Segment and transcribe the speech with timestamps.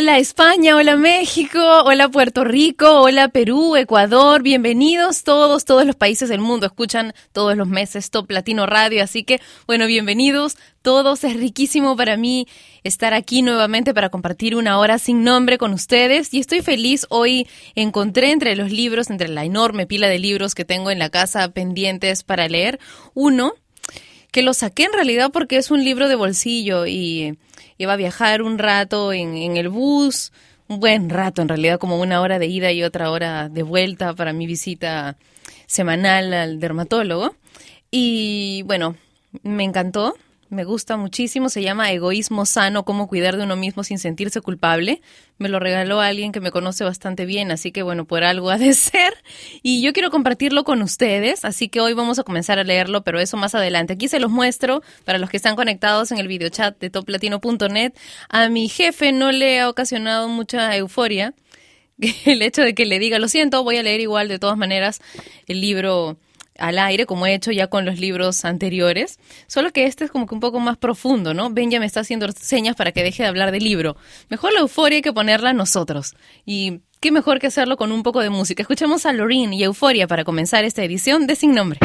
[0.00, 6.28] Hola España, hola México, hola Puerto Rico, hola Perú, Ecuador, bienvenidos todos, todos los países
[6.28, 11.36] del mundo escuchan todos los meses Top Latino Radio, así que bueno, bienvenidos todos, es
[11.36, 12.46] riquísimo para mí
[12.84, 17.48] estar aquí nuevamente para compartir una hora sin nombre con ustedes y estoy feliz, hoy
[17.74, 21.48] encontré entre los libros, entre la enorme pila de libros que tengo en la casa
[21.48, 22.78] pendientes para leer,
[23.14, 23.54] uno
[24.30, 27.38] que lo saqué en realidad porque es un libro de bolsillo y
[27.78, 30.32] iba a viajar un rato en, en el bus,
[30.68, 34.14] un buen rato en realidad, como una hora de ida y otra hora de vuelta
[34.14, 35.16] para mi visita
[35.66, 37.34] semanal al dermatólogo.
[37.90, 38.96] Y bueno,
[39.42, 40.14] me encantó.
[40.50, 45.02] Me gusta muchísimo, se llama Egoísmo Sano, cómo cuidar de uno mismo sin sentirse culpable.
[45.36, 48.56] Me lo regaló alguien que me conoce bastante bien, así que bueno, por algo ha
[48.56, 49.12] de ser.
[49.62, 53.20] Y yo quiero compartirlo con ustedes, así que hoy vamos a comenzar a leerlo, pero
[53.20, 53.92] eso más adelante.
[53.92, 57.92] Aquí se los muestro para los que están conectados en el videochat de toplatino.net.
[58.30, 61.34] A mi jefe no le ha ocasionado mucha euforia
[62.24, 65.00] el hecho de que le diga, lo siento, voy a leer igual de todas maneras
[65.46, 66.16] el libro
[66.58, 70.26] al aire, como he hecho ya con los libros anteriores, solo que este es como
[70.26, 71.50] que un poco más profundo, ¿no?
[71.50, 73.96] Ben ya me está haciendo señas para que deje de hablar del libro.
[74.28, 76.14] Mejor la euforia que ponerla nosotros.
[76.44, 78.62] Y qué mejor que hacerlo con un poco de música.
[78.62, 81.78] Escuchemos a Loreen y Euforia para comenzar esta edición de Sin Nombre.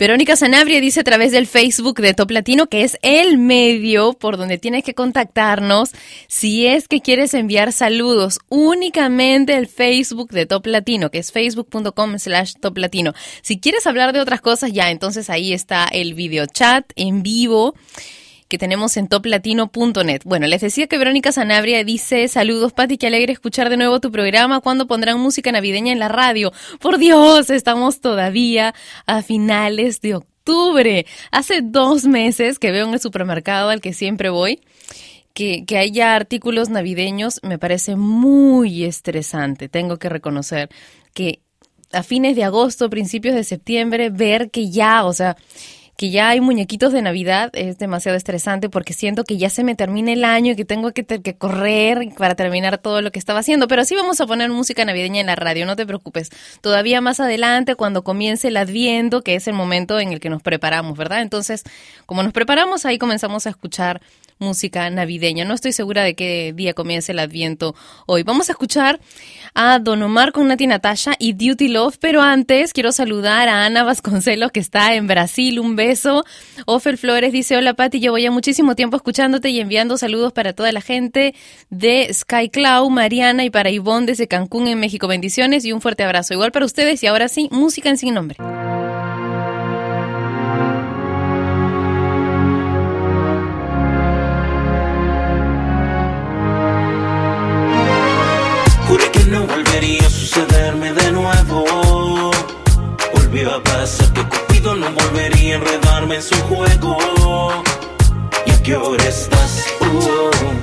[0.00, 4.38] Verónica Sanabria dice a través del Facebook de Top Latino que es el medio por
[4.38, 5.90] donde tienes que contactarnos
[6.26, 8.38] si es que quieres enviar saludos.
[8.48, 13.12] Únicamente el Facebook de Top Latino, que es facebook.com slash Top Latino.
[13.42, 17.74] Si quieres hablar de otras cosas, ya, entonces ahí está el video chat en vivo
[18.50, 20.22] que tenemos en toplatino.net.
[20.24, 24.10] Bueno, les decía que Verónica Sanabria dice, saludos Pati, qué alegre escuchar de nuevo tu
[24.10, 26.52] programa, ¿cuándo pondrán música navideña en la radio?
[26.80, 28.74] Por Dios, estamos todavía
[29.06, 31.06] a finales de octubre.
[31.30, 34.60] Hace dos meses que veo en el supermercado al que siempre voy,
[35.32, 40.70] que, que haya artículos navideños me parece muy estresante, tengo que reconocer
[41.14, 41.38] que
[41.92, 45.36] a fines de agosto, principios de septiembre, ver que ya, o sea,
[46.00, 49.74] que ya hay muñequitos de Navidad es demasiado estresante porque siento que ya se me
[49.74, 53.40] termina el año y que tengo que, que, correr para terminar todo lo que estaba
[53.40, 53.68] haciendo.
[53.68, 56.30] Pero sí vamos a poner música navideña en la radio, no te preocupes.
[56.62, 60.40] Todavía más adelante, cuando comience el adviento, que es el momento en el que nos
[60.40, 61.20] preparamos, ¿verdad?
[61.20, 61.64] Entonces,
[62.06, 64.00] como nos preparamos, ahí comenzamos a escuchar
[64.40, 65.44] música navideña.
[65.44, 67.74] No estoy segura de qué día comience el adviento
[68.06, 68.22] hoy.
[68.22, 68.98] Vamos a escuchar
[69.54, 73.84] a Don Omar con Nati Natasha y Duty Love, pero antes quiero saludar a Ana
[73.84, 75.60] Vasconcelos que está en Brasil.
[75.60, 76.24] Un beso.
[76.66, 80.54] Ofer Flores dice, hola Pati, yo voy a muchísimo tiempo escuchándote y enviando saludos para
[80.54, 81.34] toda la gente
[81.68, 85.06] de Sky Cloud, Mariana y para Ivonne desde Cancún en México.
[85.06, 86.32] Bendiciones y un fuerte abrazo.
[86.32, 88.36] Igual para ustedes y ahora sí, música en sin nombre.
[103.42, 106.98] Volvió a pasar que Cupido no volvería a enredarme en su juego.
[108.44, 109.64] ¿Y a qué hora estás?
[109.80, 110.59] Uh,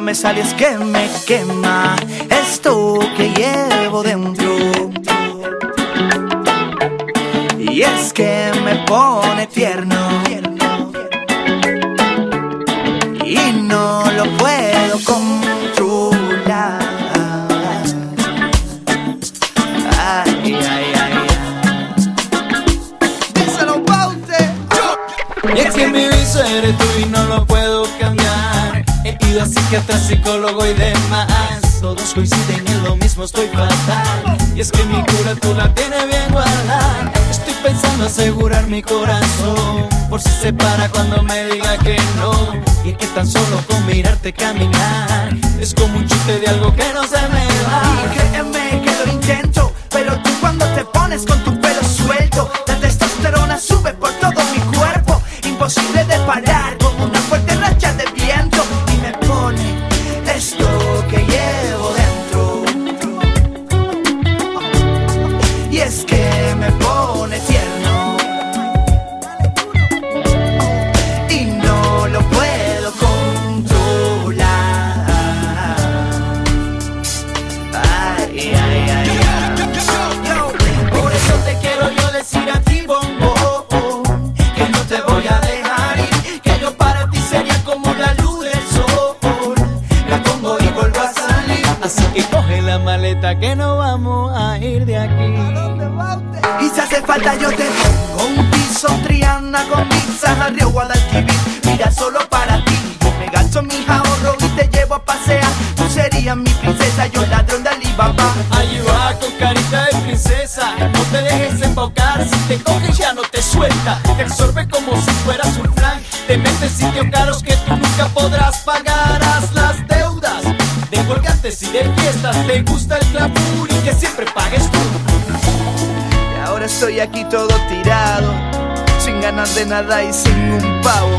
[0.00, 1.96] me sales que me quema.
[29.78, 31.80] psiquiatra, psicólogo y demás.
[31.80, 34.38] Todos coinciden en lo mismo, estoy fatal.
[34.54, 37.12] Y es que mi cura tú la tienes bien guardada.
[37.30, 39.88] Estoy pensando asegurar mi corazón.
[40.10, 42.32] Por si se para cuando me diga que no.
[42.84, 46.92] Y es que tan solo con mirarte caminar es como un chute de algo que
[46.92, 47.82] no se me va.
[48.04, 52.50] Y créeme que lo intento, pero tú cuando te pones con tu pelo suelto.
[97.18, 101.34] Yo te pongo un piso Triana con pizza, Río Guadalquivir.
[101.64, 102.78] Mira solo para ti.
[103.00, 105.50] Yo me gasto mis ahorros y te llevo a pasear.
[105.74, 108.34] Tú serías mi princesa, yo ladrón de Alibaba.
[108.52, 113.22] Ahí va con carita de princesa, no te dejes embaucar, si te coge ya no
[113.22, 117.76] te suelta, te absorbe como si fueras un flan, te metes sitios caros que tú
[117.76, 120.44] nunca podrás pagar, haz las deudas
[120.90, 125.07] de colgantes y de fiestas, te gusta el glamour y que siempre pagues tú.
[126.58, 128.34] Ahora estoy aquí todo tirado
[128.98, 131.16] Sin ganas de nada y sin un pavo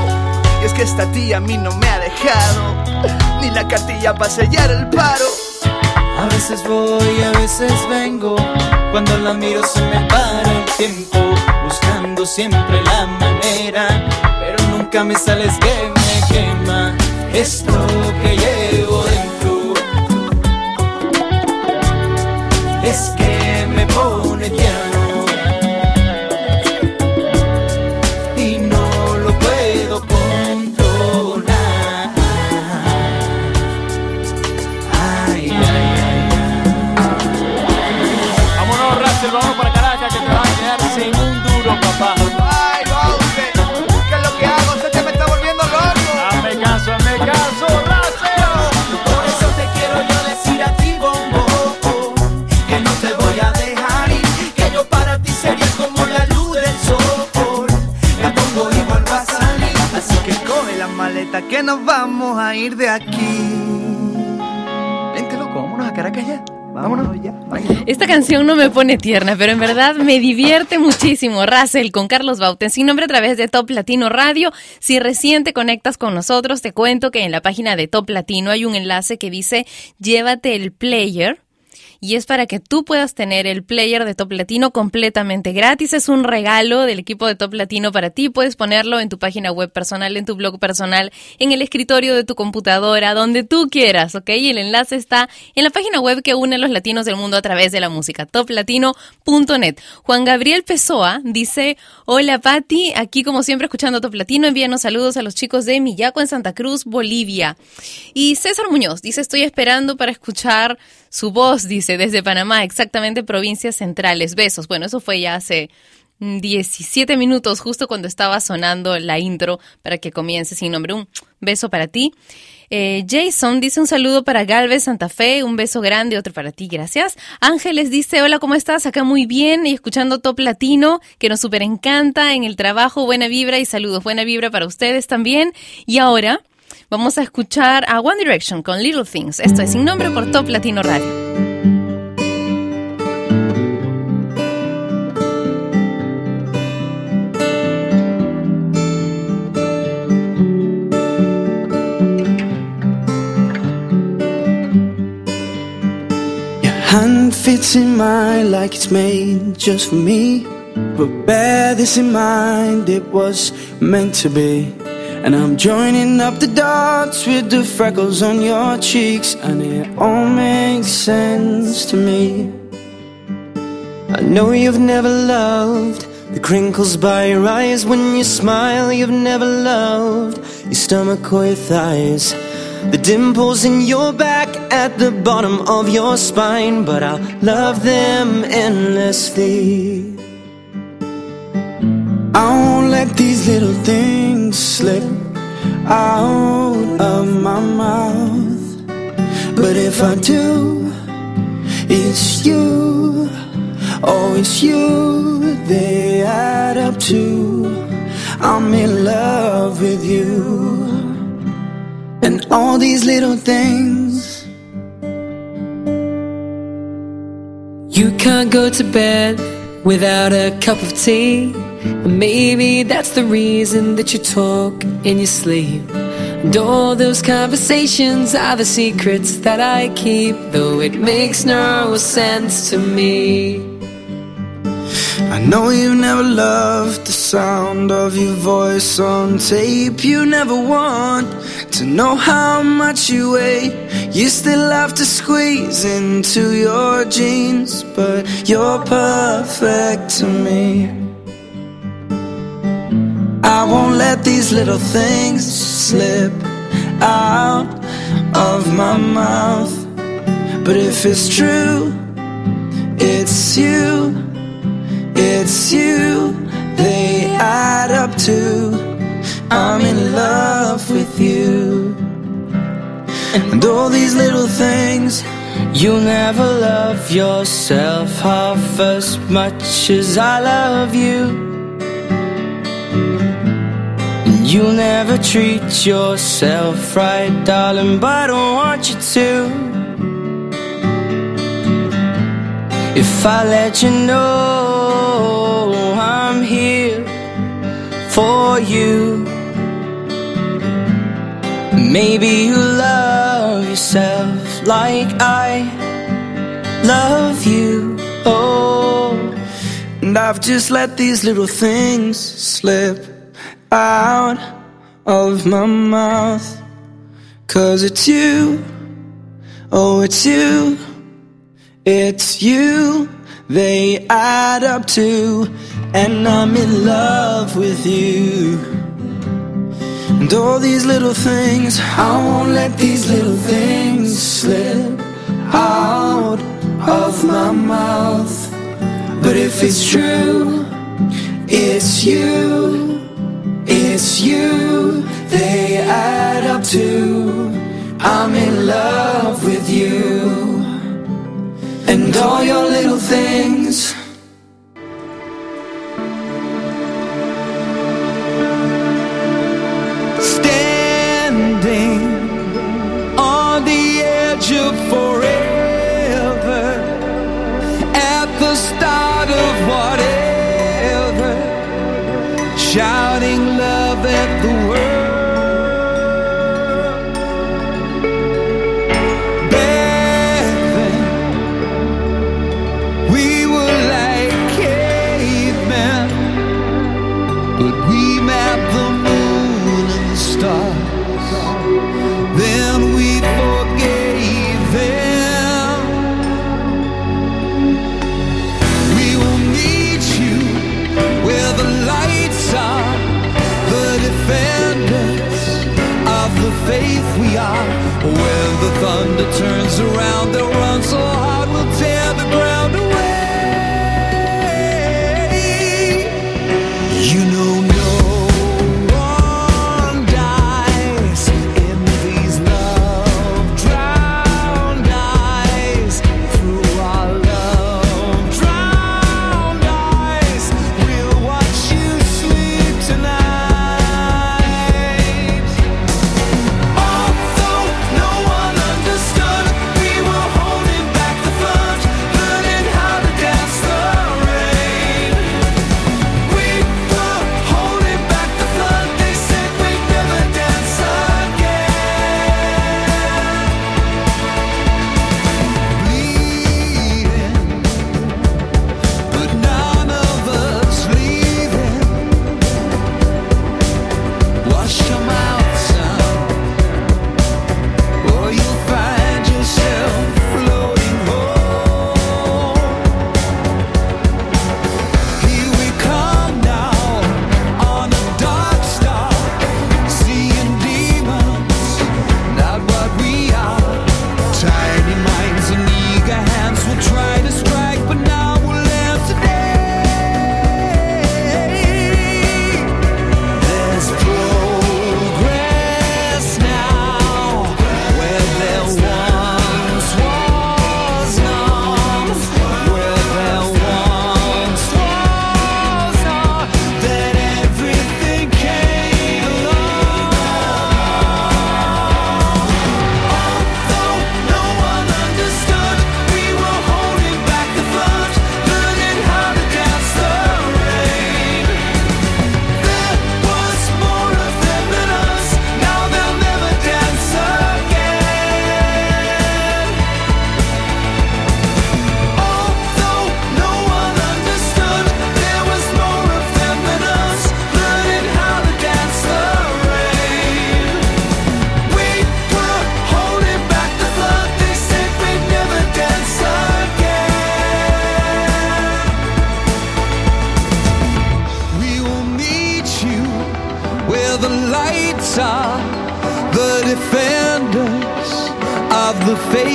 [0.61, 2.75] Y es que esta tía a mí no me ha dejado
[3.39, 5.23] Ni la cartilla para sellar el paro
[6.19, 8.35] A veces voy, a veces vengo.
[8.91, 11.17] Cuando la miro se me para el tiempo.
[11.63, 13.87] Buscando siempre la manera.
[14.41, 16.93] Pero nunca me sales que me quema.
[17.33, 17.71] Esto
[18.21, 19.73] que llevo dentro.
[22.83, 23.38] Es que
[61.59, 63.17] que nos vamos a ir de aquí
[65.13, 67.33] Vente loco, vámonos a Caracas ya Vámonos ya
[67.85, 71.45] Esta canción no me pone tierna, pero en verdad me divierte muchísimo.
[71.45, 74.53] Russell con Carlos Bauten, sin nombre a través de Top Latino Radio.
[74.79, 78.51] Si recién te conectas con nosotros, te cuento que en la página de Top Latino
[78.51, 79.65] hay un enlace que dice
[79.97, 81.41] llévate el player.
[82.01, 85.91] Y es para que tú puedas tener el player de Top Latino completamente gratis.
[85.91, 88.29] Es un regalo del equipo de Top Latino para ti.
[88.29, 92.23] Puedes ponerlo en tu página web personal, en tu blog personal, en el escritorio de
[92.23, 94.29] tu computadora, donde tú quieras, ¿ok?
[94.29, 97.35] Y el enlace está en la página web que une a los latinos del mundo
[97.35, 99.75] a través de la música, toplatino.net.
[100.03, 105.21] Juan Gabriel Pessoa dice, hola Patti, aquí como siempre escuchando Top Latino, envíanos saludos a
[105.21, 107.57] los chicos de Millaco en Santa Cruz, Bolivia.
[108.13, 110.77] Y César Muñoz dice, estoy esperando para escuchar
[111.09, 114.35] su voz, dice, desde Panamá, exactamente provincias centrales.
[114.35, 114.67] Besos.
[114.67, 115.69] Bueno, eso fue ya hace
[116.19, 120.93] mm, 17 minutos, justo cuando estaba sonando la intro para que comience sin nombre.
[120.93, 121.07] Un
[121.39, 122.13] beso para ti.
[122.71, 126.67] Eh, Jason dice un saludo para Galvez Santa Fe, un beso grande, otro para ti,
[126.67, 127.17] gracias.
[127.41, 128.85] Ángeles dice, hola, ¿cómo estás?
[128.85, 133.27] Acá muy bien y escuchando Top Latino, que nos súper encanta en el trabajo, buena
[133.27, 135.53] vibra y saludos, buena vibra para ustedes también.
[135.85, 136.41] Y ahora
[136.89, 139.39] vamos a escuchar a One Direction con Little Things.
[139.39, 141.68] Esto es sin nombre por Top Latino Radio.
[156.89, 160.43] Hand fits in mine like it's made just for me.
[160.97, 164.73] But bear this in mind, it was meant to be.
[165.23, 170.25] And I'm joining up the dots with the freckles on your cheeks, and it all
[170.25, 172.51] makes sense to me.
[174.17, 178.91] I know you've never loved the crinkles by your eyes when you smile.
[178.91, 182.33] You've never loved your stomach or your thighs.
[182.91, 188.43] The dimples in your back at the bottom of your spine, but I'll love them
[188.45, 190.17] endlessly.
[192.33, 195.03] I won't let these little things slip
[195.85, 198.87] out of my mouth.
[199.55, 200.91] But if I do,
[201.89, 203.29] it's you.
[204.01, 207.67] Oh, it's you they add up to.
[208.39, 210.78] I'm in love with you.
[212.21, 214.45] And all these little things.
[217.97, 219.39] You can't go to bed
[219.85, 221.53] without a cup of tea.
[221.81, 225.89] And maybe that's the reason that you talk in your sleep.
[225.91, 232.69] And all those conversations are the secrets that I keep, though it makes no sense
[232.69, 233.68] to me.
[235.39, 240.03] I know you never loved the sound of your voice on tape.
[240.03, 241.27] You never want
[241.75, 243.71] to know how much you weigh.
[244.11, 250.89] You still have to squeeze into your jeans, but you're perfect to me.
[253.41, 256.33] I won't let these little things slip
[257.01, 257.69] out
[258.35, 259.73] of my mouth.
[260.65, 261.93] But if it's true,
[262.99, 264.28] it's you,
[265.19, 266.33] it's you,
[266.77, 268.89] they add up to
[269.51, 271.95] I'm in love with you.
[273.33, 275.23] And all these little things,
[275.73, 281.21] you'll never love yourself half as much as I love you.
[284.27, 289.69] And you'll never treat yourself right, darling, but I don't want you to.
[292.95, 294.58] If I let you know
[298.59, 299.17] you,
[301.73, 305.63] maybe you love yourself like I
[306.83, 307.97] love you.
[308.25, 309.17] Oh,
[310.01, 313.05] and I've just let these little things slip
[313.71, 314.37] out
[315.05, 316.61] of my mouth.
[317.47, 318.63] Cause it's you,
[319.71, 320.77] oh, it's you.
[321.85, 323.09] It's you,
[323.49, 325.47] they add up to,
[325.95, 328.59] and I'm in love with you.
[330.21, 334.99] And all these little things, I won't let these little things slip
[335.51, 336.39] out
[336.87, 338.51] of my mouth.
[339.23, 340.63] But if it's true,
[341.47, 343.01] it's you,
[343.65, 347.49] it's you, they add up to,
[347.99, 350.48] I'm in love with you
[351.91, 353.95] and all your little things.
[360.35, 362.01] Standing
[363.17, 366.65] on the edge of forever,
[367.95, 371.31] at the start of whatever,
[372.55, 373.08] shouting
[409.79, 410.18] around,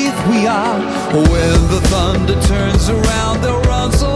[0.05, 0.81] faith we are.
[1.13, 4.14] When the thunder turns around, they'll run so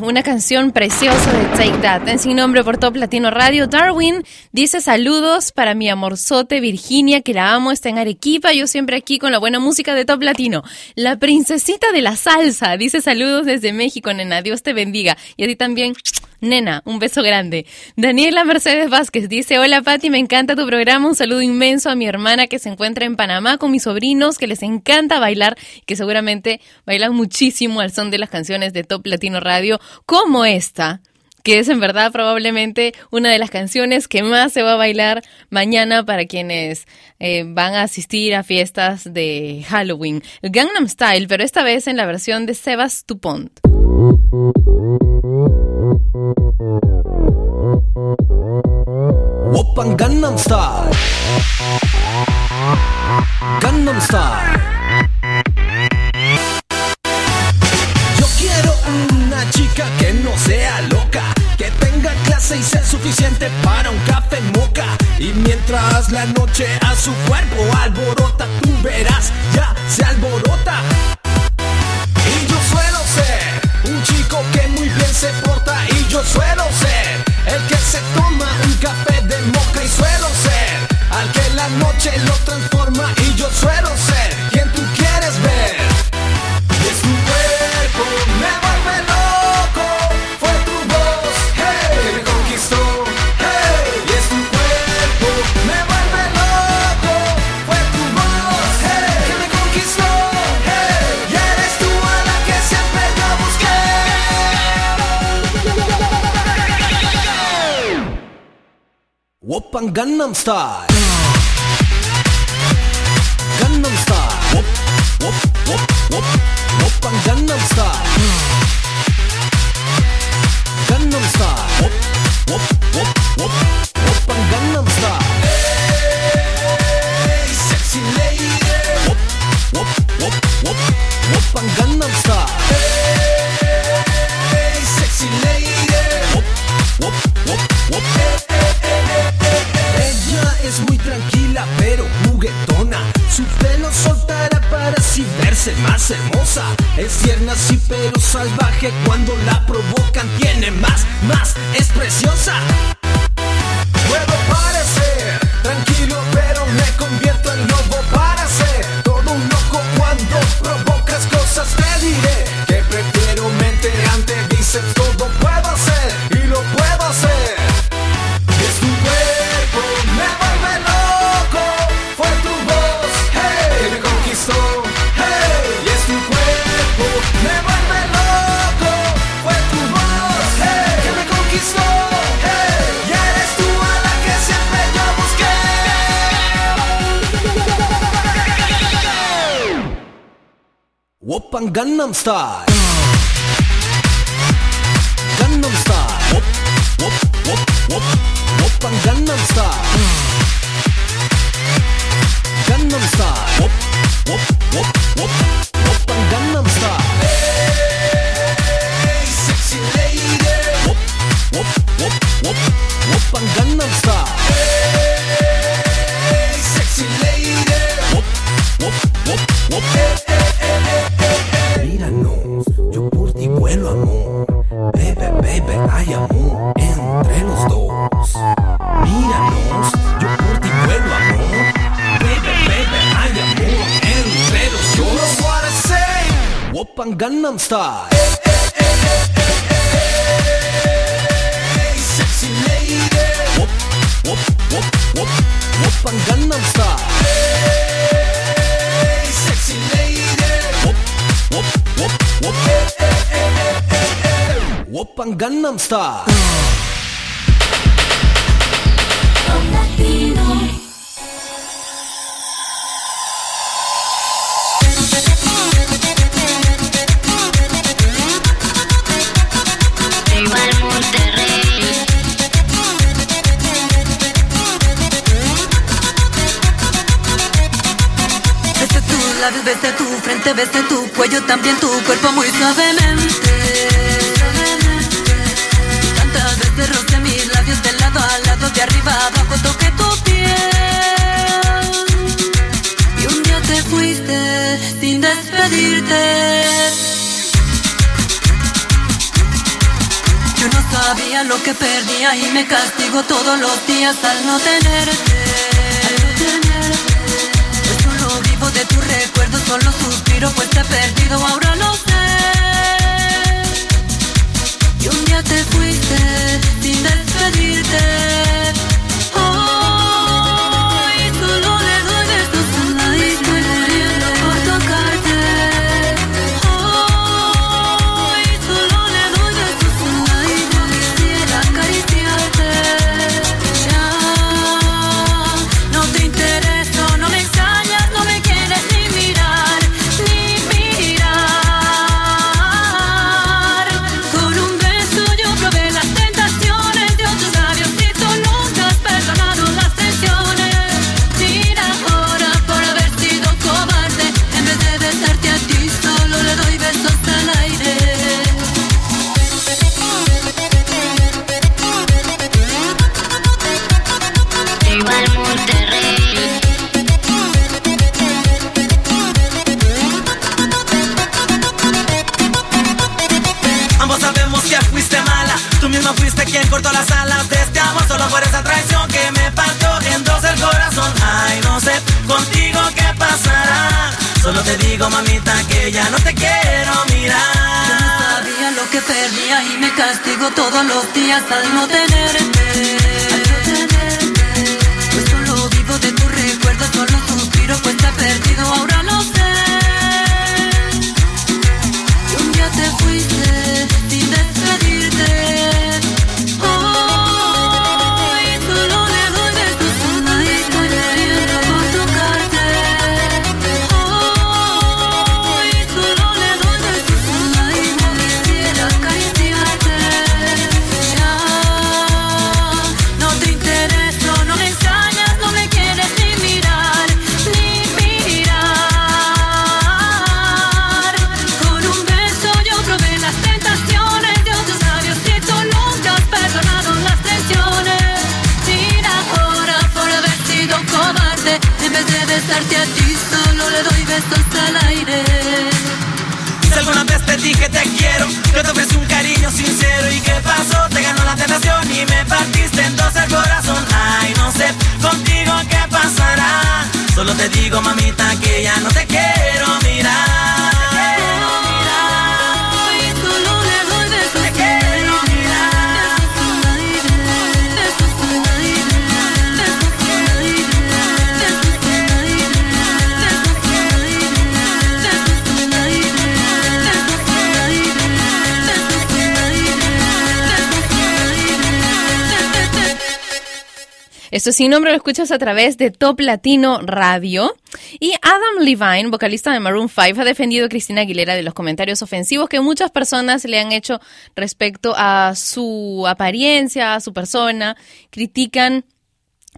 [0.00, 2.08] Una canción preciosa de Take That.
[2.08, 7.34] En Sin Nombre por Top Latino Radio, Darwin dice saludos para mi amorzote Virginia, que
[7.34, 10.62] la amo, está en Arequipa, yo siempre aquí con la buena música de Top Latino.
[10.94, 15.18] La princesita de la salsa dice saludos desde México, nena, Dios te bendiga.
[15.36, 15.92] Y a ti también,
[16.44, 17.66] nena, un beso grande.
[17.96, 22.06] Daniela Mercedes Vázquez dice, hola Patti, me encanta tu programa, un saludo inmenso a mi
[22.06, 26.60] hermana que se encuentra en Panamá con mis sobrinos, que les encanta bailar, que seguramente
[26.86, 31.00] bailan muchísimo al son de las canciones de Top Latino Radio, como esta
[31.44, 35.22] que es en verdad probablemente una de las canciones que más se va a bailar
[35.50, 36.86] mañana para quienes
[37.20, 40.22] eh, van a asistir a fiestas de Halloween.
[40.42, 43.04] Gangnam Style, pero esta vez en la versión de Sebas
[46.24, 46.54] Dupont.
[49.54, 50.90] Open Gangnam Style.
[53.60, 54.60] Gangnam Style.
[58.18, 58.72] Yo quiero
[59.12, 61.22] una chica que no sea loca,
[61.58, 64.86] que tenga clase y sea suficiente para un café moca.
[65.18, 70.82] Y mientras la noche a su cuerpo alborota, tú verás, ya se alborota.
[76.24, 78.33] Suelo ser el que se toma
[109.94, 110.88] Gangnam Style.
[113.60, 114.34] Gangnam Style.
[114.52, 114.64] Wop,
[115.20, 115.34] wop,
[115.68, 115.80] wop,
[116.10, 116.24] wop.
[116.82, 118.13] Open Gangnam Style.
[192.04, 192.66] Gangnam Style.
[195.38, 196.34] Gangnam Style.
[196.34, 196.44] Wop,
[197.00, 197.12] wop,
[197.48, 198.02] wop, wop.
[198.60, 199.93] Open Gangnam Style.
[237.44, 238.34] ナムスタイル
[246.02, 246.94] パンガンナムスタイル
[249.30, 250.24] Sexy lady
[254.88, 256.83] ウォッパンガンナムスタイル
[280.44, 283.88] tu frente, desde tu cuello, también tu cuerpo muy suavemente.
[286.16, 290.24] Tantas veces roce mis labios de lado a lado, de arriba a abajo, toqué tu
[290.24, 290.48] piel.
[293.22, 296.64] Y un día te fuiste sin despedirte.
[300.58, 305.32] Yo no sabía lo que perdía y me castigo todos los días al no tenerte.
[307.86, 309.92] Yo solo vivo de tu recuerdo, solo
[310.34, 312.02] suspiro pues te perdido, ahora lo sé.
[315.00, 317.98] Y un día te fuiste sin despedirte.
[385.94, 387.38] Ya no te quiero mirar.
[387.88, 393.03] Yo sabía lo que perdía y me castigo todos los días al no tenerte.
[457.48, 459.33] Te digo, mamita, que ya no te quiero
[484.34, 487.54] Esto sin nombre lo escuchas a través de Top Latino Radio.
[488.00, 492.02] Y Adam Levine, vocalista de Maroon 5, ha defendido a Cristina Aguilera de los comentarios
[492.02, 494.00] ofensivos que muchas personas le han hecho
[494.34, 497.76] respecto a su apariencia, a su persona.
[498.10, 498.84] Critican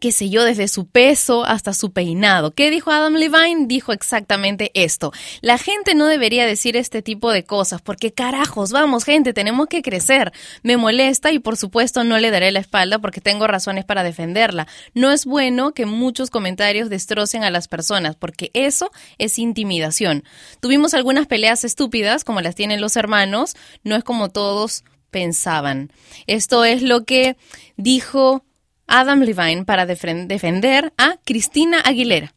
[0.00, 2.52] qué sé yo, desde su peso hasta su peinado.
[2.52, 3.66] ¿Qué dijo Adam Levine?
[3.66, 5.12] Dijo exactamente esto.
[5.40, 9.82] La gente no debería decir este tipo de cosas porque carajos, vamos gente, tenemos que
[9.82, 10.32] crecer.
[10.62, 14.66] Me molesta y por supuesto no le daré la espalda porque tengo razones para defenderla.
[14.94, 20.24] No es bueno que muchos comentarios destrocen a las personas porque eso es intimidación.
[20.60, 25.90] Tuvimos algunas peleas estúpidas como las tienen los hermanos, no es como todos pensaban.
[26.26, 27.36] Esto es lo que
[27.76, 28.45] dijo
[28.86, 32.32] Adam Levine para defender a Cristina Aguilera.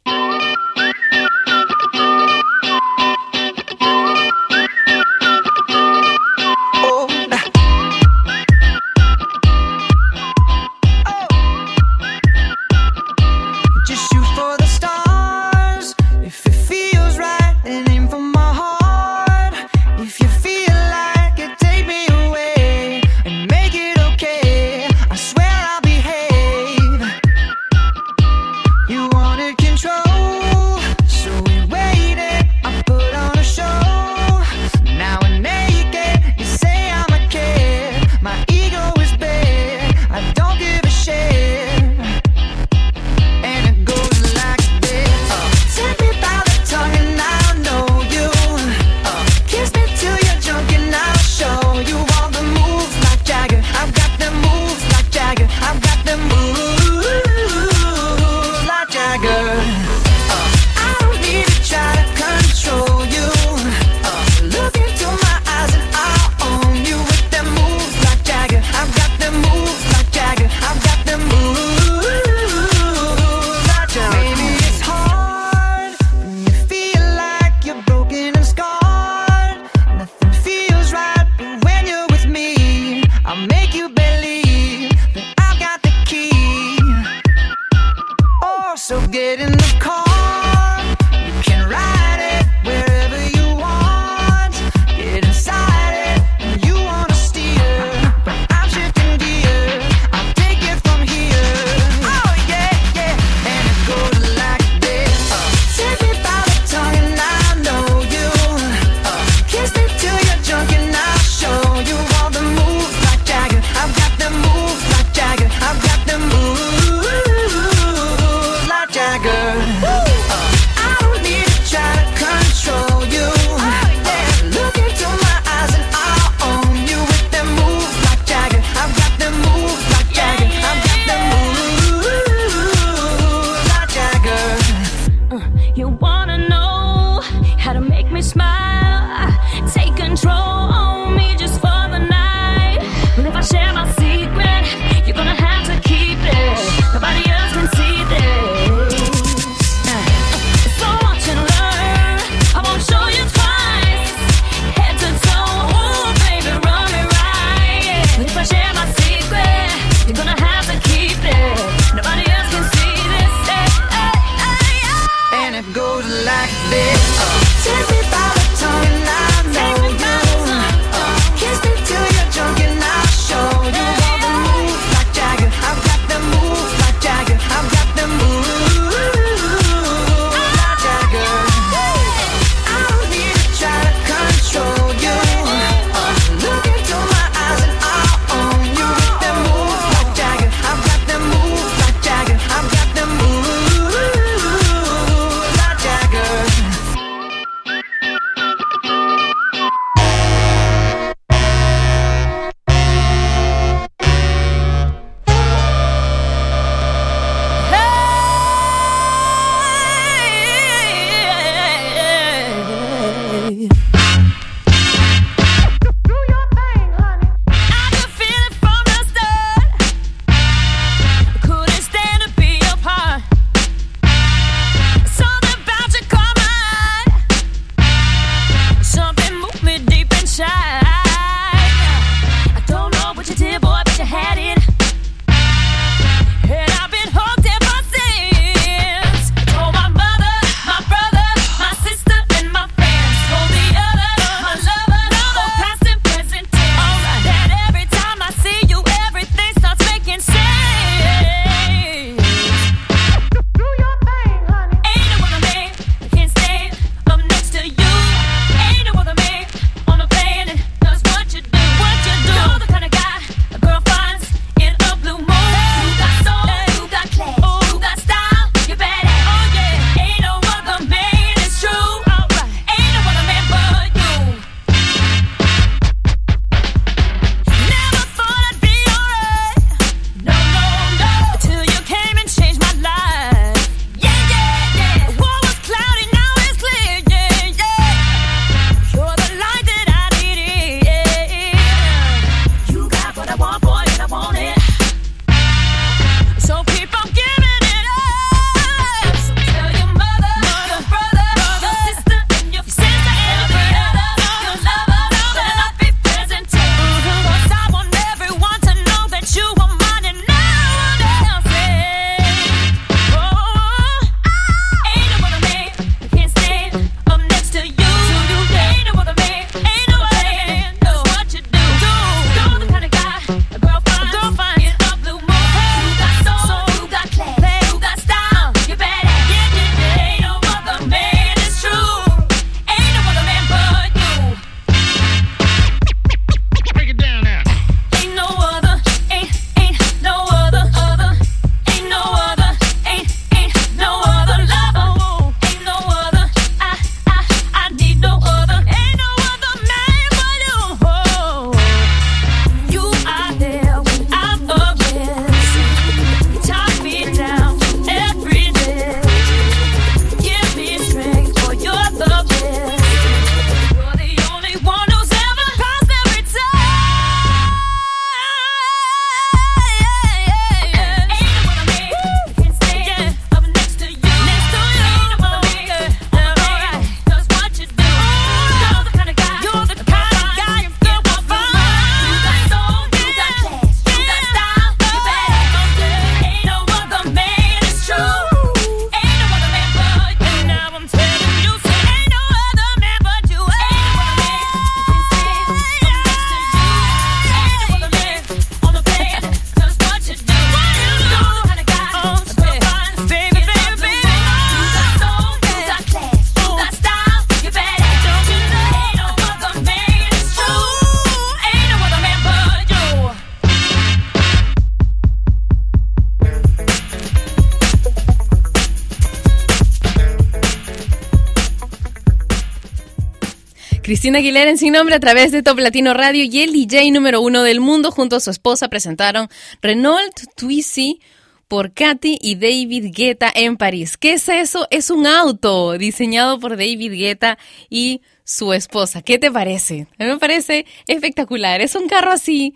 [423.90, 427.22] Cristina Aguilera en Sin Nombre a través de Top Latino Radio y el DJ número
[427.22, 429.30] uno del mundo junto a su esposa presentaron
[429.64, 431.00] Renault Twizy
[431.48, 433.98] por Katy y David Guetta en París.
[433.98, 434.68] ¿Qué es eso?
[434.70, 439.02] Es un auto diseñado por David Guetta y su esposa.
[439.02, 439.88] ¿Qué te parece?
[439.98, 441.60] A mí me parece espectacular.
[441.60, 442.54] Es un carro así,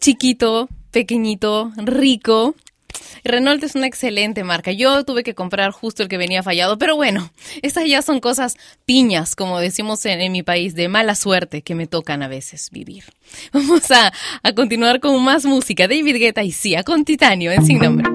[0.00, 2.56] chiquito, pequeñito, rico.
[3.24, 4.72] Renault es una excelente marca.
[4.72, 7.30] Yo tuve que comprar justo el que venía fallado, pero bueno,
[7.62, 11.86] estas ya son cosas piñas, como decimos en, mi país, de mala suerte que me
[11.86, 13.04] tocan a veces vivir.
[13.52, 15.88] Vamos a, a continuar con más música.
[15.88, 18.13] David Guetta y Sia con Titanio en Sin Nombre.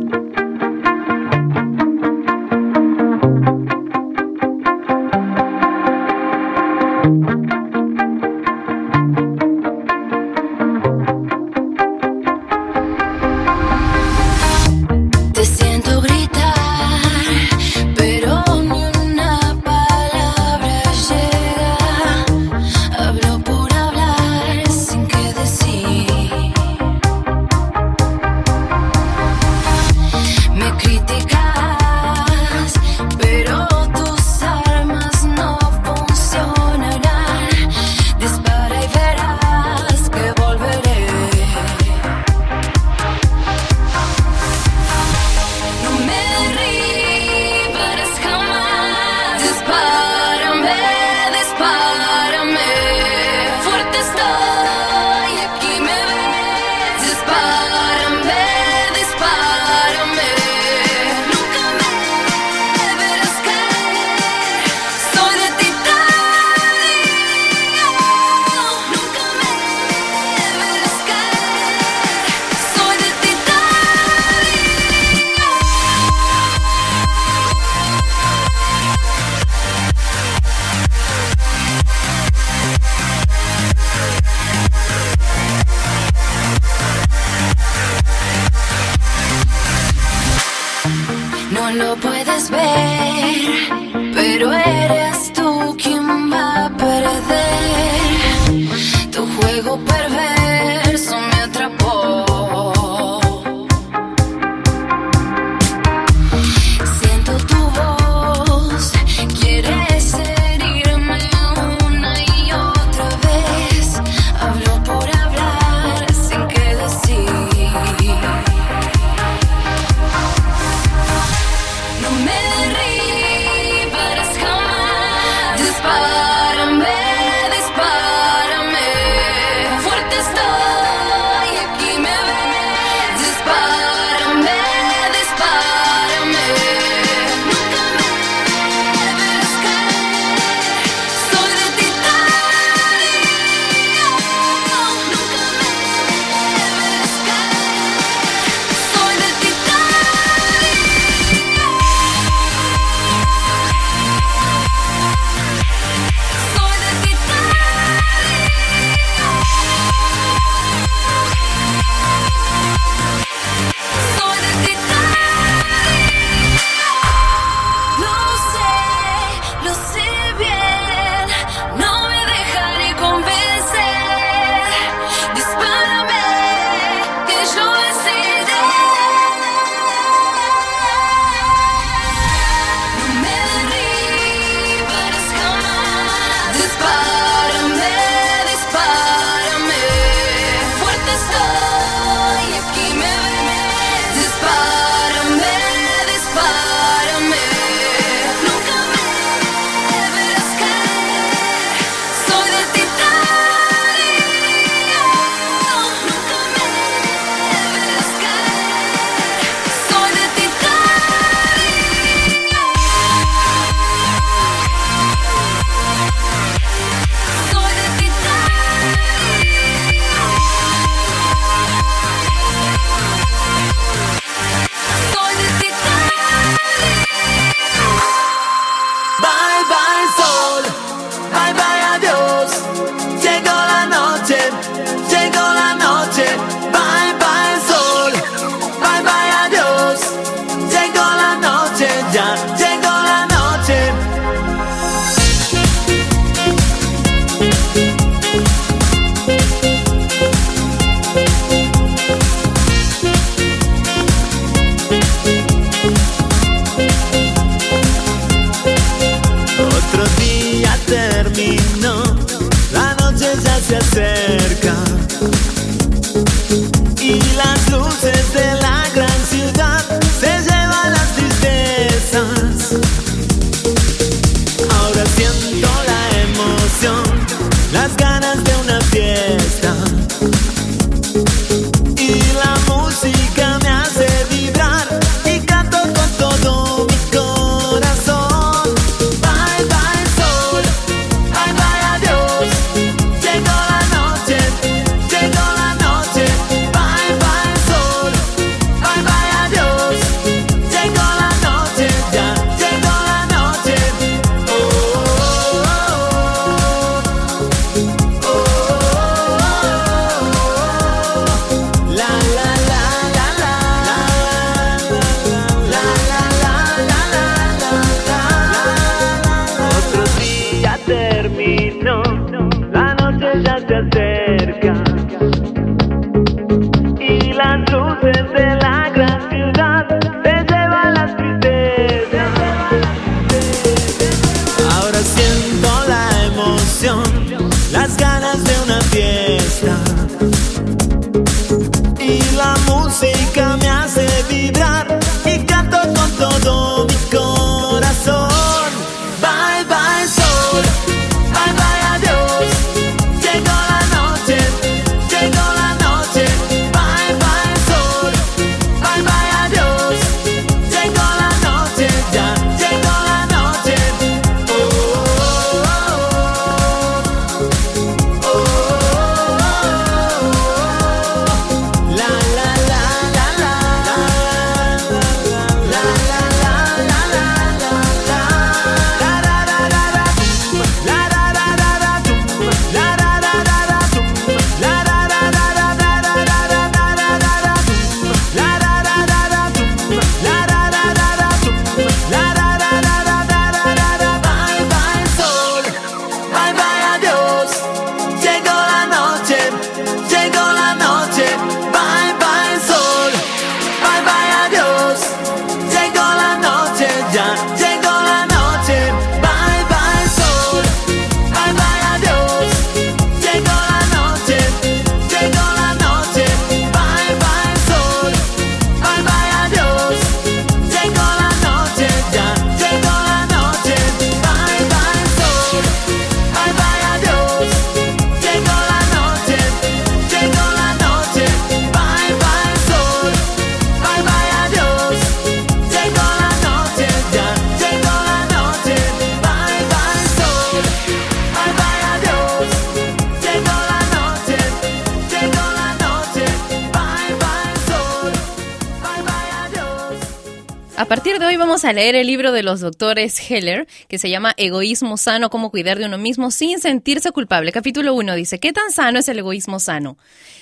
[451.60, 455.52] Vamos a leer el libro de los doctores Heller, que se llama Egoísmo sano, cómo
[455.52, 457.52] cuidar de uno mismo sin sentirse culpable.
[457.52, 459.98] Capítulo 1 dice, ¿qué tan sano es el egoísmo sano?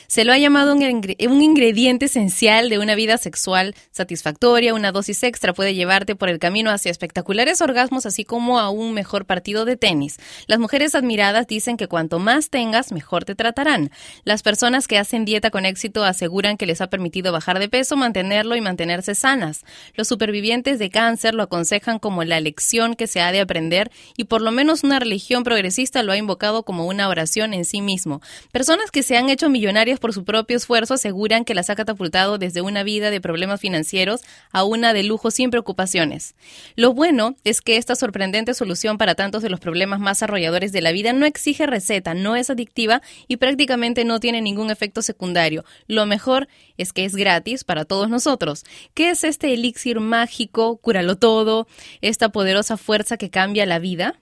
[0.07, 4.73] Se lo ha llamado un, ingre- un ingrediente esencial de una vida sexual satisfactoria.
[4.73, 8.93] Una dosis extra puede llevarte por el camino hacia espectaculares orgasmos, así como a un
[8.93, 10.17] mejor partido de tenis.
[10.47, 13.91] Las mujeres admiradas dicen que cuanto más tengas, mejor te tratarán.
[14.23, 17.97] Las personas que hacen dieta con éxito aseguran que les ha permitido bajar de peso,
[17.97, 19.65] mantenerlo y mantenerse sanas.
[19.93, 24.23] Los supervivientes de cáncer lo aconsejan como la lección que se ha de aprender y
[24.23, 28.21] por lo menos una religión progresista lo ha invocado como una oración en sí mismo.
[28.53, 32.37] Personas que se han hecho millonarias por su propio esfuerzo aseguran que las ha catapultado
[32.37, 34.21] desde una vida de problemas financieros
[34.51, 36.35] a una de lujo sin preocupaciones.
[36.75, 40.81] Lo bueno es que esta sorprendente solución para tantos de los problemas más arrolladores de
[40.81, 45.65] la vida no exige receta, no es adictiva y prácticamente no tiene ningún efecto secundario.
[45.87, 48.63] Lo mejor es que es gratis para todos nosotros.
[48.93, 51.67] ¿Qué es este elixir mágico, cúralo todo,
[52.01, 54.19] esta poderosa fuerza que cambia la vida?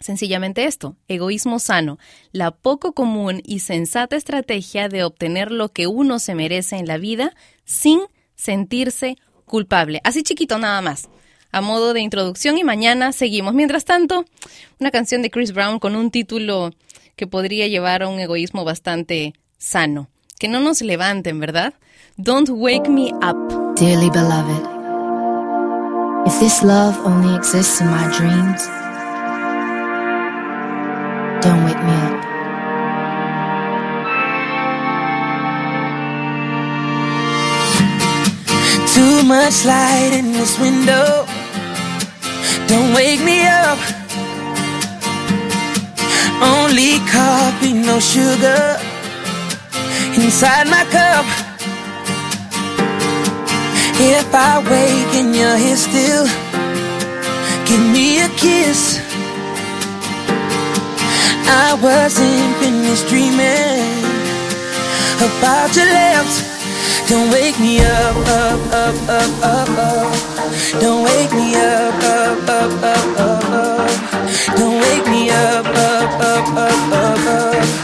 [0.00, 1.98] Sencillamente esto, egoísmo sano,
[2.32, 6.98] la poco común y sensata estrategia de obtener lo que uno se merece en la
[6.98, 7.34] vida
[7.64, 8.00] sin
[8.34, 10.00] sentirse culpable.
[10.04, 11.08] Así chiquito nada más.
[11.52, 13.54] A modo de introducción y mañana seguimos.
[13.54, 14.24] Mientras tanto,
[14.80, 16.72] una canción de Chris Brown con un título
[17.16, 20.10] que podría llevar a un egoísmo bastante sano.
[20.38, 21.74] Que no nos levanten, ¿verdad?
[22.16, 23.36] Don't wake me up.
[23.76, 24.62] Dearly beloved,
[26.26, 28.68] if this love only exists in my dreams,
[31.44, 32.16] don't wake me up.
[38.94, 41.26] Too much light in this window.
[42.66, 43.78] Don't wake me up.
[46.40, 48.78] Only coffee, no sugar
[50.16, 51.26] inside my cup.
[54.00, 56.26] If I wake and you're here still,
[57.66, 59.03] give me a kiss.
[61.46, 64.04] I wasn't finished dreaming
[65.20, 66.54] about your lips.
[67.08, 70.80] Don't wake me up, up, up, up, up, up.
[70.80, 74.56] Don't wake me up, up, up, up, up, up.
[74.56, 77.83] Don't wake me up, up, up, up, up, up.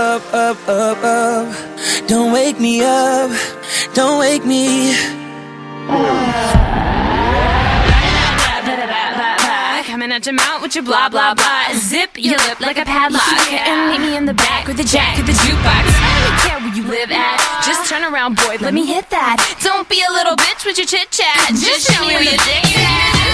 [0.00, 2.08] Up, up, up, up.
[2.08, 3.30] Don't wake me up.
[3.92, 4.94] Don't wake me.
[9.84, 11.74] Coming at your mouth with your blah blah blah.
[11.74, 13.52] Zip your lip like a padlock.
[13.52, 15.84] And meet me in the back with the jack of the jukebox.
[15.84, 17.62] I don't care where you live at.
[17.66, 19.36] Just turn around, boy, let me hit that.
[19.62, 21.48] Don't be a little bitch with your chit chat.
[21.50, 23.30] Just show me where your dick's at.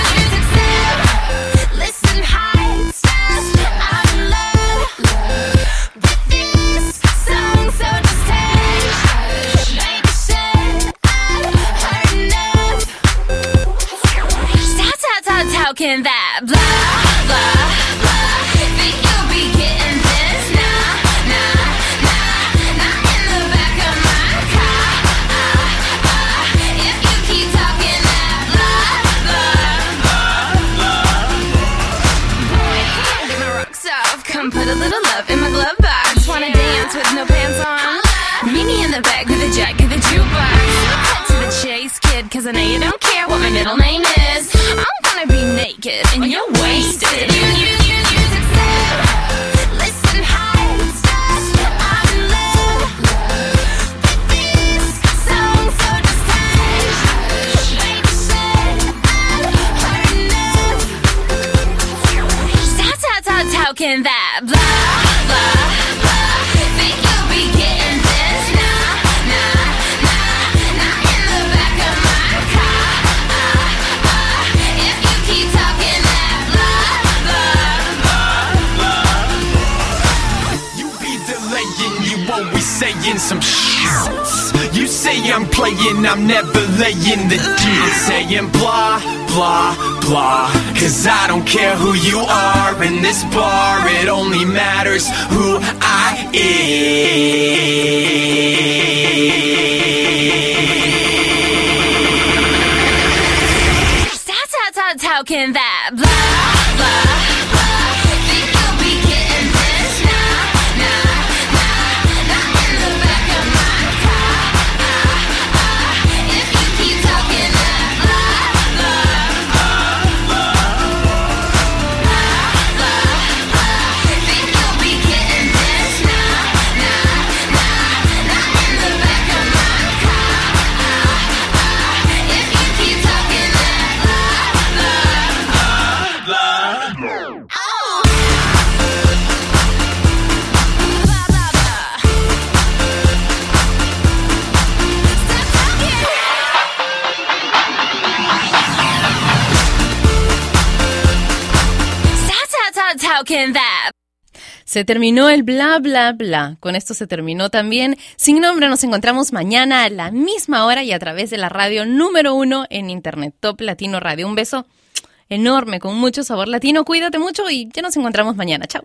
[33.36, 34.14] My rocks off.
[34.14, 34.22] Uh, uh.
[34.24, 36.26] Come put a little love in my glove box.
[36.26, 38.00] Wanna dance with no pants on?
[38.50, 39.26] Meet me in the back.
[39.26, 39.36] Cut
[41.26, 44.54] to the chase, kid, cause I know you don't care what my middle name is.
[44.54, 47.32] I'm gonna be naked and you're wasted.
[47.32, 47.85] You, you,
[82.26, 84.74] delaying, we saying some shit.
[84.74, 87.88] You say I'm playing, I'm never laying the deal.
[88.06, 90.50] Saying blah, blah, blah.
[90.74, 96.28] Cause I don't care who you are in this bar, it only matters who I
[96.34, 96.56] am.
[104.12, 105.75] Stop, stop, stop talking that
[154.64, 156.56] Se terminó el bla bla bla.
[156.60, 157.96] Con esto se terminó también.
[158.16, 161.86] Sin nombre nos encontramos mañana a la misma hora y a través de la radio
[161.86, 164.26] número uno en internet, Top Latino Radio.
[164.26, 164.66] Un beso
[165.28, 166.84] enorme, con mucho sabor latino.
[166.84, 168.66] Cuídate mucho y ya nos encontramos mañana.
[168.66, 168.84] Chao.